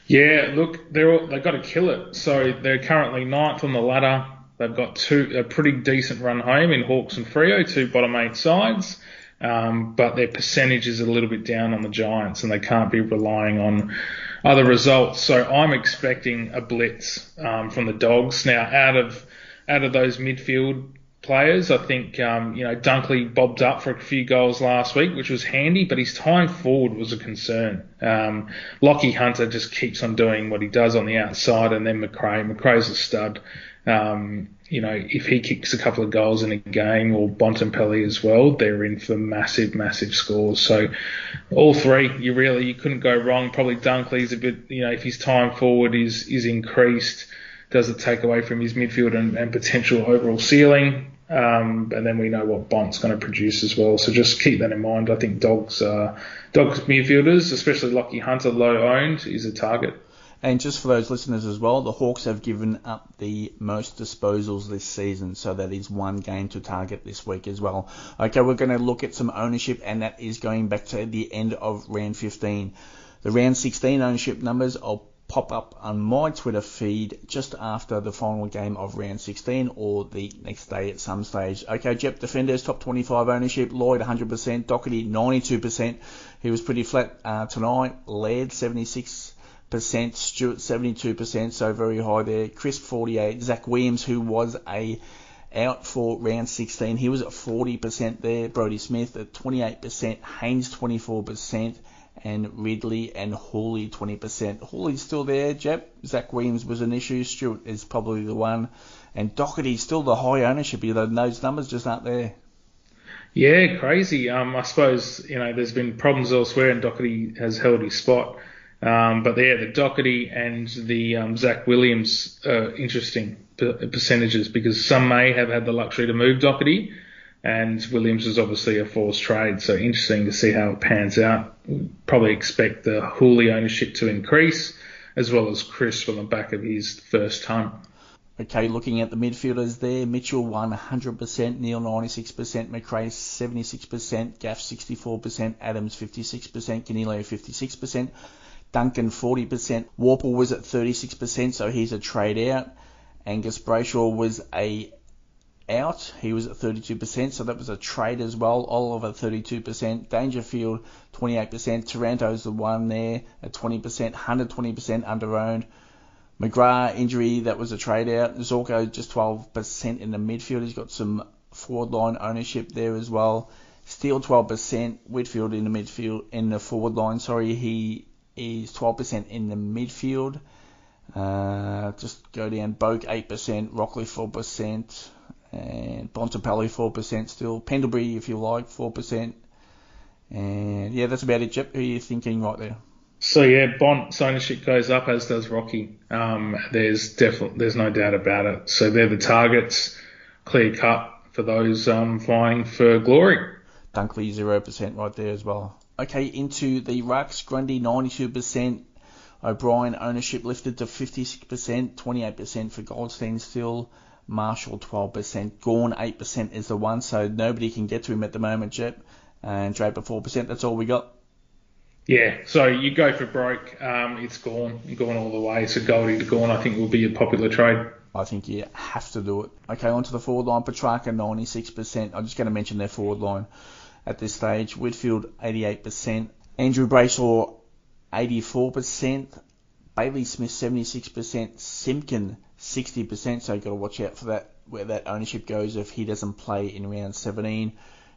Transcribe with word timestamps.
Yeah, 0.07 0.53
look, 0.55 0.91
they're 0.91 1.11
all, 1.11 1.27
they've 1.27 1.43
got 1.43 1.51
to 1.51 1.61
kill 1.61 1.89
it. 1.89 2.15
So 2.15 2.53
they're 2.53 2.81
currently 2.81 3.25
ninth 3.25 3.65
on 3.65 3.73
the 3.73 3.81
ladder. 3.81 4.27
They've 4.57 4.75
got 4.75 4.95
two 4.95 5.33
a 5.37 5.43
pretty 5.43 5.73
decent 5.73 6.21
run 6.21 6.39
home 6.39 6.71
in 6.71 6.83
Hawks 6.83 7.17
and 7.17 7.25
Freo, 7.25 7.67
two 7.67 7.89
bottom 7.89 8.15
eight 8.15 8.37
sides. 8.37 8.97
Um, 9.41 9.95
but 9.95 10.15
their 10.15 10.27
percentage 10.27 10.87
is 10.87 10.99
a 10.99 11.09
little 11.09 11.29
bit 11.29 11.45
down 11.45 11.73
on 11.73 11.81
the 11.81 11.89
Giants, 11.89 12.43
and 12.43 12.51
they 12.51 12.59
can't 12.59 12.91
be 12.91 12.99
relying 12.99 13.59
on 13.59 13.95
other 14.43 14.65
results. 14.65 15.21
So 15.21 15.43
I'm 15.43 15.71
expecting 15.73 16.51
a 16.53 16.61
blitz 16.61 17.31
um, 17.37 17.69
from 17.69 17.85
the 17.85 17.93
Dogs. 17.93 18.45
Now, 18.45 18.61
out 18.61 18.97
of 18.97 19.25
out 19.67 19.83
of 19.83 19.93
those 19.93 20.17
midfield 20.17 20.89
players, 21.29 21.69
I 21.69 21.77
think 21.77 22.19
um, 22.19 22.55
you 22.55 22.63
know 22.63 22.75
Dunkley 22.75 23.31
bobbed 23.31 23.61
up 23.61 23.83
for 23.83 23.91
a 23.91 24.01
few 24.01 24.25
goals 24.25 24.61
last 24.61 24.95
week, 24.95 25.15
which 25.15 25.29
was 25.29 25.43
handy, 25.43 25.85
but 25.85 25.99
his 25.99 26.15
time 26.15 26.47
forward 26.47 26.95
was 26.95 27.13
a 27.13 27.17
concern. 27.17 27.87
Um, 28.01 28.47
Lachie 28.81 29.13
Hunter 29.13 29.45
just 29.45 29.71
keeps 29.71 30.01
on 30.01 30.15
doing 30.15 30.49
what 30.49 30.63
he 30.63 30.67
does 30.67 30.95
on 30.95 31.05
the 31.05 31.17
outside, 31.17 31.71
and 31.71 31.85
then 31.85 31.99
Macrae. 31.99 32.43
Macrae's 32.43 32.89
a 32.89 32.95
stud. 32.95 33.41
Um, 33.85 34.49
you 34.69 34.81
know, 34.81 34.99
if 34.99 35.27
he 35.27 35.39
kicks 35.39 35.71
a 35.71 35.77
couple 35.77 36.03
of 36.03 36.09
goals 36.09 36.41
in 36.41 36.51
a 36.51 36.57
game 36.57 37.15
or 37.15 37.29
Bontempelli 37.29 38.03
as 38.03 38.23
well, 38.23 38.55
they're 38.55 38.83
in 38.83 38.97
for 38.99 39.15
massive, 39.15 39.75
massive 39.75 40.15
scores. 40.15 40.59
So 40.59 40.87
all 41.51 41.75
three, 41.75 42.11
you 42.17 42.33
really 42.33 42.65
you 42.65 42.73
couldn't 42.73 43.01
go 43.01 43.15
wrong. 43.15 43.51
Probably 43.51 43.75
Dunkley's 43.75 44.33
a 44.33 44.37
bit, 44.37 44.55
you 44.69 44.81
know, 44.81 44.91
if 44.91 45.03
his 45.03 45.19
time 45.19 45.55
forward 45.55 45.93
is 45.93 46.27
is 46.27 46.45
increased, 46.45 47.27
does 47.69 47.87
it 47.87 47.99
take 47.99 48.23
away 48.23 48.41
from 48.41 48.61
his 48.61 48.73
midfield 48.73 49.15
and, 49.15 49.37
and 49.37 49.51
potential 49.51 50.07
overall 50.07 50.39
ceiling? 50.39 51.11
Um, 51.29 51.91
and 51.95 52.05
then 52.05 52.17
we 52.17 52.29
know 52.29 52.43
what 52.43 52.69
Bont's 52.69 52.97
going 52.97 53.17
to 53.17 53.23
produce 53.23 53.63
as 53.63 53.77
well. 53.77 53.99
So 53.99 54.11
just 54.11 54.41
keep 54.41 54.59
that 54.59 54.71
in 54.71 54.81
mind. 54.81 55.11
I 55.11 55.15
think 55.15 55.39
dogs, 55.39 55.79
uh, 55.81 56.19
dogs 56.53 56.79
midfielders, 56.81 57.53
especially 57.53 57.91
Lachie 57.91 58.21
Hunter, 58.21 58.49
low 58.49 58.87
owned, 58.87 59.27
is 59.27 59.45
a 59.45 59.53
target. 59.53 59.93
And 60.41 60.61
just 60.61 60.79
for 60.79 60.87
those 60.87 61.09
listeners 61.09 61.45
as 61.45 61.59
well, 61.59 61.81
the 61.81 61.91
Hawks 61.91 62.23
have 62.23 62.41
given 62.41 62.79
up 62.85 63.13
the 63.17 63.53
most 63.59 63.97
disposals 63.97 64.69
this 64.69 64.85
season, 64.85 65.35
so 65.35 65.53
that 65.53 65.73
is 65.73 65.89
one 65.89 66.17
game 66.17 66.47
to 66.49 66.61
target 66.61 67.03
this 67.03 67.27
week 67.27 67.45
as 67.47 67.59
well. 67.59 67.89
Okay, 68.17 68.39
we're 68.39 68.53
going 68.53 68.71
to 68.71 68.77
look 68.77 69.03
at 69.03 69.13
some 69.13 69.31
ownership, 69.35 69.81
and 69.83 70.01
that 70.01 70.21
is 70.21 70.39
going 70.39 70.69
back 70.69 70.85
to 70.87 71.05
the 71.05 71.31
end 71.33 71.53
of 71.55 71.85
round 71.89 72.15
15. 72.15 72.73
The 73.21 73.31
round 73.31 73.57
16 73.57 74.01
ownership 74.01 74.41
numbers 74.41 74.77
I'll 74.77 75.08
pop 75.29 75.51
up 75.51 75.75
on 75.79 75.99
my 75.99 76.31
Twitter 76.31 76.59
feed 76.59 77.19
just 77.27 77.55
after 77.57 78.01
the 78.01 78.11
final 78.11 78.47
game 78.47 78.75
of 78.75 78.97
round 78.97 79.21
16 79.21 79.71
or 79.75 80.05
the 80.05 80.33
next 80.43 80.65
day 80.65 80.89
at 80.89 80.99
some 80.99 81.23
stage. 81.23 81.63
Okay, 81.69 81.95
Jep 81.95 82.19
Defenders 82.19 82.63
top 82.63 82.81
25 82.81 83.29
ownership, 83.29 83.69
Lloyd 83.71 84.01
100%, 84.01 84.65
Doherty 84.65 85.05
92%. 85.05 85.97
He 86.41 86.51
was 86.51 86.61
pretty 86.61 86.83
flat 86.83 87.19
uh, 87.23 87.45
tonight. 87.45 87.95
Laird 88.07 88.51
76 88.51 89.35
percent, 89.69 90.15
Stewart 90.15 90.57
72%, 90.57 91.53
so 91.53 91.73
very 91.73 91.99
high 91.99 92.23
there. 92.23 92.49
Chris 92.49 92.79
48, 92.79 93.43
Zac 93.43 93.67
Williams, 93.67 94.03
who 94.03 94.19
was 94.19 94.57
a 94.67 94.99
out 95.53 95.85
for 95.85 96.19
round 96.19 96.49
16, 96.49 96.97
he 96.97 97.09
was 97.09 97.21
at 97.21 97.29
40% 97.29 98.21
there. 98.21 98.49
Brodie 98.49 98.77
Smith 98.77 99.15
at 99.15 99.33
28%, 99.33 100.17
Haynes 100.39 100.73
24%, 100.73 101.75
and 102.23 102.63
Ridley 102.63 103.15
and 103.15 103.33
Houli 103.33 103.89
20%. 103.89 104.69
Houli's 104.69 105.01
still 105.01 105.23
there, 105.23 105.53
Jep. 105.53 105.89
Zac 106.05 106.33
Williams 106.33 106.65
was 106.65 106.81
an 106.81 106.93
issue. 106.93 107.23
Stewart 107.23 107.65
is 107.65 107.83
probably 107.83 108.23
the 108.25 108.35
one. 108.35 108.69
And 109.15 109.33
Doherty's 109.35 109.81
still 109.81 110.03
the 110.03 110.15
high 110.15 110.43
ownership, 110.43 110.83
even 110.83 110.95
though 110.95 111.23
those 111.23 111.41
numbers 111.43 111.67
just 111.67 111.87
aren't 111.87 112.03
there. 112.03 112.33
Yeah, 113.33 113.77
crazy. 113.77 114.29
Um, 114.29 114.55
I 114.55 114.63
suppose, 114.63 115.25
you 115.29 115.37
know, 115.37 115.53
there's 115.53 115.73
been 115.73 115.97
problems 115.97 116.31
elsewhere 116.31 116.71
and 116.71 116.81
Doherty 116.81 117.35
has 117.39 117.57
held 117.57 117.81
his 117.81 117.95
spot. 117.95 118.37
Um, 118.81 119.23
but 119.23 119.37
yeah, 119.37 119.55
the 119.57 119.71
Doherty 119.73 120.29
and 120.29 120.67
the 120.67 121.17
um, 121.17 121.37
Zach 121.37 121.67
Williams 121.67 122.39
are 122.45 122.75
interesting 122.75 123.37
percentages 123.57 124.47
because 124.47 124.85
some 124.85 125.07
may 125.07 125.33
have 125.33 125.49
had 125.49 125.65
the 125.65 125.73
luxury 125.73 126.07
to 126.07 126.13
move 126.13 126.39
Doherty, 126.39 126.93
and 127.43 127.85
Williams 127.91 128.27
is 128.27 128.37
obviously 128.37 128.79
a 128.79 128.85
forced 128.85 129.21
trade. 129.21 129.61
So 129.61 129.75
interesting 129.75 130.25
to 130.25 130.31
see 130.31 130.51
how 130.51 130.71
it 130.71 130.81
pans 130.81 131.17
out. 131.17 131.55
Probably 132.05 132.33
expect 132.33 132.83
the 132.83 133.01
Houli 133.01 133.53
ownership 133.53 133.95
to 133.95 134.09
increase 134.09 134.73
as 135.15 135.31
well 135.31 135.49
as 135.49 135.63
Chris 135.63 136.07
on 136.07 136.15
the 136.15 136.23
back 136.23 136.53
of 136.53 136.63
his 136.63 136.99
first 136.99 137.43
ton. 137.43 137.71
Okay, 138.39 138.69
looking 138.69 139.01
at 139.01 139.09
the 139.09 139.17
midfielders 139.17 139.79
there, 139.79 140.05
Mitchell 140.05 140.45
100%, 140.45 141.59
Neale 141.59 141.81
96%, 141.81 142.69
Macrae 142.69 143.07
76%, 143.07 144.39
Gaff 144.39 144.59
64%, 144.59 145.55
Adams 145.59 145.93
56%, 145.93 146.85
Coniglio 146.85 147.19
56%, 147.19 148.09
Duncan 148.71 149.09
40%, 149.09 149.85
Worpel 149.99 150.33
was 150.33 150.53
at 150.53 150.61
36%, 150.61 151.53
so 151.53 151.69
he's 151.69 151.91
a 151.91 151.99
trade 151.99 152.49
out. 152.49 152.69
Angus 153.25 153.59
Brayshaw 153.59 154.15
was 154.15 154.41
a 154.55 154.93
out. 155.69 156.13
He 156.21 156.33
was 156.33 156.47
at 156.47 156.57
32%, 156.57 157.31
so 157.31 157.43
that 157.45 157.57
was 157.57 157.69
a 157.69 157.77
trade 157.77 158.21
as 158.21 158.35
well. 158.35 158.65
Oliver 158.65 159.11
32%, 159.11 160.09
Dangerfield 160.09 160.85
28%, 161.13 161.49
Taranto's 161.85 162.43
the 162.43 162.51
one 162.51 162.87
there 162.87 163.23
at 163.43 163.53
20%, 163.53 164.13
120% 164.13 165.03
under 165.07 165.37
owned. 165.37 165.65
McGrath 166.39 166.95
injury, 166.95 167.41
that 167.41 167.57
was 167.57 167.71
a 167.71 167.77
trade 167.77 168.07
out. 168.09 168.37
Zorko 168.37 168.89
just 168.89 169.11
12% 169.11 169.99
in 169.99 170.11
the 170.11 170.17
midfield. 170.17 170.63
He's 170.63 170.73
got 170.73 170.89
some 170.89 171.27
forward 171.51 171.91
line 171.91 172.17
ownership 172.19 172.71
there 172.71 172.95
as 172.95 173.09
well. 173.09 173.49
Steele 173.85 174.21
12%. 174.21 174.99
Whitfield 175.07 175.53
in 175.53 175.65
the 175.65 175.69
midfield, 175.69 176.25
in 176.31 176.49
the 176.49 176.59
forward 176.59 176.95
line, 176.95 177.19
sorry. 177.19 177.55
He 177.55 178.07
is 178.35 178.71
12% 178.71 179.27
in 179.27 179.49
the 179.49 179.55
midfield. 179.55 180.39
Uh, 181.15 181.91
just 181.93 182.31
go 182.31 182.49
down. 182.49 182.73
Boak 182.75 183.03
8%, 183.03 183.69
Rockliff 183.71 184.31
4%, 184.31 185.09
and 185.51 186.11
Bontempelli 186.13 186.67
4% 186.67 187.29
still. 187.29 187.59
Pendlebury, 187.59 188.15
if 188.15 188.29
you 188.29 188.37
like, 188.37 188.69
4%. 188.69 189.33
And 190.29 190.93
yeah, 190.93 191.07
that's 191.07 191.23
about 191.23 191.41
it, 191.41 191.51
Jep. 191.51 191.73
Who 191.73 191.79
are 191.79 191.83
you 191.83 191.99
thinking 191.99 192.41
right 192.41 192.57
there? 192.57 192.77
So 193.19 193.43
yeah, 193.43 193.77
Bont's 193.77 194.21
ownership 194.21 194.63
goes 194.65 194.89
up 194.89 195.09
as 195.09 195.27
does 195.27 195.49
Rocky. 195.49 195.97
Um, 196.09 196.55
there's 196.71 197.15
definitely 197.15 197.57
there's 197.57 197.75
no 197.75 197.89
doubt 197.89 198.13
about 198.13 198.45
it. 198.45 198.69
So 198.69 198.91
they're 198.91 199.09
the 199.09 199.17
targets, 199.17 199.97
clear 200.45 200.73
cut 200.73 201.11
for 201.31 201.43
those 201.43 201.87
um, 201.89 202.19
vying 202.19 202.63
for 202.63 202.99
glory. 202.99 203.55
Dunkley 203.93 204.31
zero 204.31 204.61
percent 204.61 204.95
right 204.95 205.13
there 205.13 205.33
as 205.33 205.43
well. 205.43 205.81
Okay, 205.99 206.27
into 206.27 206.79
the 206.79 207.01
rucks, 207.01 207.45
Grundy 207.45 207.81
92%, 207.81 208.83
O'Brien 209.43 209.97
ownership 209.99 210.45
lifted 210.45 210.77
to 210.77 210.85
56%, 210.85 211.95
28% 211.95 212.71
for 212.71 212.81
Goldstein 212.83 213.37
still, 213.39 213.89
Marshall 214.29 214.77
12%, 214.77 215.59
Gawn 215.59 215.93
8% 215.93 216.53
is 216.53 216.67
the 216.67 216.77
one, 216.77 217.01
so 217.01 217.27
nobody 217.27 217.71
can 217.71 217.87
get 217.87 218.03
to 218.03 218.13
him 218.13 218.23
at 218.23 218.31
the 218.31 218.39
moment, 218.39 218.71
Jep, 218.71 219.01
and 219.41 219.73
Draper 219.73 220.01
4%. 220.01 220.47
That's 220.47 220.63
all 220.63 220.77
we 220.77 220.85
got. 220.85 221.07
Yeah, 222.05 222.37
so 222.45 222.67
you 222.67 222.91
go 222.91 223.11
for 223.11 223.25
broke, 223.25 223.81
um, 223.81 224.17
it's 224.17 224.37
gone, 224.37 224.79
gone 224.95 225.17
all 225.17 225.31
the 225.31 225.39
way. 225.39 225.65
So 225.67 225.81
Goldie 225.81 226.19
to 226.19 226.25
Gawn, 226.25 226.51
I 226.51 226.61
think, 226.61 226.77
will 226.77 226.87
be 226.87 227.05
a 227.05 227.09
popular 227.09 227.49
trade. 227.49 227.87
I 228.13 228.23
think 228.23 228.47
you 228.47 228.65
have 228.73 229.11
to 229.11 229.21
do 229.21 229.43
it. 229.43 229.51
Okay, 229.69 229.89
on 229.89 230.03
to 230.03 230.11
the 230.11 230.19
forward 230.19 230.47
line. 230.47 230.63
Petracca 230.63 231.11
96%. 231.11 232.11
I'm 232.13 232.25
just 232.25 232.37
going 232.37 232.45
to 232.47 232.51
mention 232.51 232.77
their 232.77 232.87
forward 232.87 233.19
line 233.19 233.45
at 234.05 234.17
this 234.17 234.33
stage. 234.33 234.75
Whitfield 234.75 235.37
88%. 235.37 236.29
Andrew 236.57 236.87
Brayshaw 236.87 237.59
84%. 238.11 239.27
Bailey 239.95 240.23
Smith 240.23 240.49
76%. 240.49 241.59
Simpkin 241.59 242.37
60%. 242.59 243.41
So 243.41 243.53
you've 243.53 243.63
got 243.63 243.69
to 243.69 243.75
watch 243.75 243.99
out 244.01 244.17
for 244.17 244.25
that 244.25 244.51
where 244.67 244.85
that 244.85 245.07
ownership 245.07 245.47
goes 245.47 245.75
if 245.75 245.89
he 245.89 246.05
doesn't 246.05 246.33
play 246.33 246.67
in 246.67 246.89
round 246.89 247.15
17. 247.15 247.73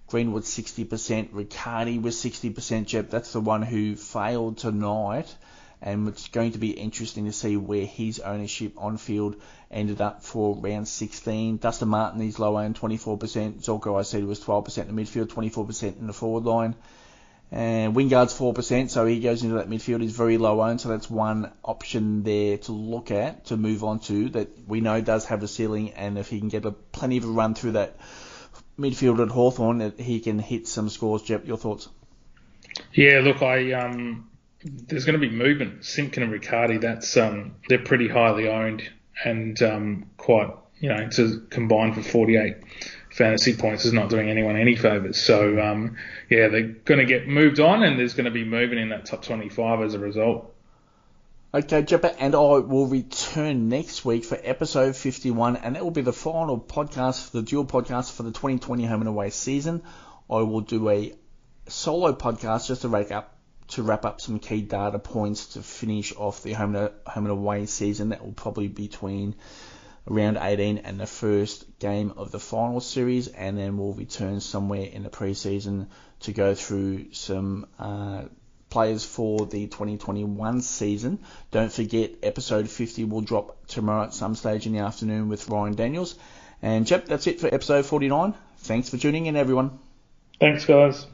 Greenwood 0.08 0.42
60%, 0.42 1.28
Riccardi 1.32 1.98
was 1.98 2.16
60%. 2.16 2.86
Jep, 2.86 3.08
that's 3.08 3.32
the 3.32 3.40
one 3.40 3.62
who 3.62 3.96
failed 3.96 4.58
tonight, 4.58 5.34
and 5.80 6.06
it's 6.08 6.28
going 6.28 6.52
to 6.52 6.58
be 6.58 6.70
interesting 6.70 7.24
to 7.24 7.32
see 7.32 7.56
where 7.56 7.86
his 7.86 8.20
ownership 8.20 8.74
on 8.76 8.98
field 8.98 9.36
ended 9.70 10.02
up 10.02 10.22
for 10.22 10.56
round 10.56 10.86
16. 10.86 11.56
Dustin 11.56 11.88
Martin, 11.88 12.20
he's 12.20 12.38
low 12.38 12.58
owned 12.58 12.78
24%. 12.78 13.62
Zorko, 13.64 13.98
I 13.98 14.02
said, 14.02 14.24
was 14.24 14.40
12% 14.40 14.86
in 14.86 14.94
the 14.94 15.02
midfield, 15.02 15.28
24% 15.28 15.98
in 15.98 16.06
the 16.06 16.12
forward 16.12 16.44
line. 16.44 16.74
And 17.52 17.94
Wingard's 17.94 18.32
4%, 18.32 18.88
so 18.88 19.04
he 19.04 19.20
goes 19.20 19.42
into 19.42 19.56
that 19.56 19.68
midfield. 19.68 20.00
He's 20.00 20.16
very 20.16 20.38
low 20.38 20.62
owned, 20.62 20.80
so 20.80 20.88
that's 20.88 21.10
one 21.10 21.52
option 21.62 22.22
there 22.22 22.56
to 22.56 22.72
look 22.72 23.10
at, 23.10 23.46
to 23.46 23.58
move 23.58 23.84
on 23.84 24.00
to, 24.00 24.30
that 24.30 24.66
we 24.66 24.80
know 24.80 25.02
does 25.02 25.26
have 25.26 25.42
a 25.42 25.48
ceiling, 25.48 25.90
and 25.90 26.16
if 26.16 26.30
he 26.30 26.38
can 26.38 26.48
get 26.48 26.64
a, 26.64 26.72
plenty 26.72 27.18
of 27.18 27.24
a 27.24 27.28
run 27.28 27.54
through 27.54 27.72
that 27.72 27.96
midfield 28.78 29.22
at 29.22 29.28
Hawthorn 29.28 29.92
he 29.98 30.20
can 30.20 30.38
hit 30.38 30.66
some 30.66 30.88
scores. 30.88 31.22
Jep, 31.22 31.46
your 31.46 31.56
thoughts? 31.56 31.88
Yeah, 32.94 33.20
look, 33.22 33.42
I 33.42 33.72
um, 33.72 34.30
there's 34.64 35.04
going 35.04 35.20
to 35.20 35.26
be 35.26 35.34
movement. 35.34 35.84
Simpkin 35.84 36.22
and 36.22 36.32
Riccardi, 36.32 36.78
that's 36.78 37.16
um, 37.16 37.56
they're 37.68 37.78
pretty 37.78 38.08
highly 38.08 38.48
owned 38.48 38.82
and 39.24 39.60
um, 39.62 40.10
quite 40.16 40.50
you 40.80 40.88
know 40.88 41.08
to 41.10 41.46
combine 41.50 41.92
for 41.92 42.02
48 42.02 42.56
fantasy 43.12 43.54
points 43.54 43.84
is 43.84 43.92
not 43.92 44.08
doing 44.08 44.28
anyone 44.28 44.56
any 44.56 44.76
favours. 44.76 45.22
So 45.22 45.60
um, 45.60 45.96
yeah, 46.30 46.48
they're 46.48 46.62
going 46.62 47.00
to 47.00 47.06
get 47.06 47.28
moved 47.28 47.60
on, 47.60 47.82
and 47.82 47.98
there's 47.98 48.14
going 48.14 48.24
to 48.24 48.30
be 48.30 48.44
movement 48.44 48.80
in 48.80 48.88
that 48.90 49.06
top 49.06 49.22
25 49.22 49.82
as 49.82 49.94
a 49.94 49.98
result. 49.98 50.52
Okay, 51.54 51.82
Jepper, 51.82 52.14
and 52.18 52.34
I 52.34 52.38
will 52.38 52.86
return 52.86 53.68
next 53.68 54.06
week 54.06 54.24
for 54.24 54.38
episode 54.42 54.96
51, 54.96 55.56
and 55.56 55.76
it 55.76 55.84
will 55.84 55.90
be 55.90 56.00
the 56.00 56.12
final 56.12 56.58
podcast, 56.58 57.30
the 57.30 57.42
dual 57.42 57.66
podcast 57.66 58.12
for 58.12 58.22
the 58.22 58.30
2020 58.30 58.86
home 58.86 59.02
and 59.02 59.08
away 59.08 59.28
season. 59.28 59.82
I 60.30 60.36
will 60.36 60.62
do 60.62 60.88
a 60.88 61.12
solo 61.68 62.14
podcast 62.14 62.68
just 62.68 62.82
to 62.82 62.88
wrap 62.88 63.10
up 63.10 63.36
to 63.68 63.82
wrap 63.82 64.04
up 64.04 64.20
some 64.20 64.38
key 64.38 64.60
data 64.62 64.98
points 64.98 65.48
to 65.48 65.62
finish 65.62 66.14
off 66.16 66.42
the 66.42 66.52
home 66.52 66.74
home 66.74 66.90
and 67.16 67.30
away 67.30 67.66
season. 67.66 68.10
That 68.10 68.24
will 68.24 68.32
probably 68.32 68.68
be 68.68 68.88
between 68.88 69.34
round 70.06 70.38
18 70.40 70.78
and 70.78 70.98
the 70.98 71.06
first 71.06 71.78
game 71.78 72.12
of 72.16 72.30
the 72.30 72.40
final 72.40 72.80
series, 72.80 73.28
and 73.28 73.56
then 73.56 73.78
we'll 73.78 73.92
return 73.92 74.40
somewhere 74.40 74.84
in 74.84 75.02
the 75.02 75.10
preseason 75.10 75.86
to 76.20 76.32
go 76.32 76.54
through 76.54 77.12
some. 77.12 77.66
Uh, 77.78 78.24
players 78.72 79.04
for 79.04 79.44
the 79.44 79.66
2021 79.66 80.62
season. 80.62 81.18
Don't 81.50 81.70
forget, 81.70 82.12
episode 82.22 82.70
50 82.70 83.04
will 83.04 83.20
drop 83.20 83.66
tomorrow 83.66 84.04
at 84.04 84.14
some 84.14 84.34
stage 84.34 84.66
in 84.66 84.72
the 84.72 84.78
afternoon 84.78 85.28
with 85.28 85.46
Ryan 85.50 85.74
Daniels. 85.74 86.14
And, 86.62 86.86
Jep, 86.86 87.04
that's 87.04 87.26
it 87.26 87.38
for 87.38 87.52
episode 87.52 87.84
49. 87.84 88.32
Thanks 88.58 88.88
for 88.88 88.96
tuning 88.96 89.26
in, 89.26 89.36
everyone. 89.36 89.78
Thanks, 90.40 90.64
guys. 90.64 91.06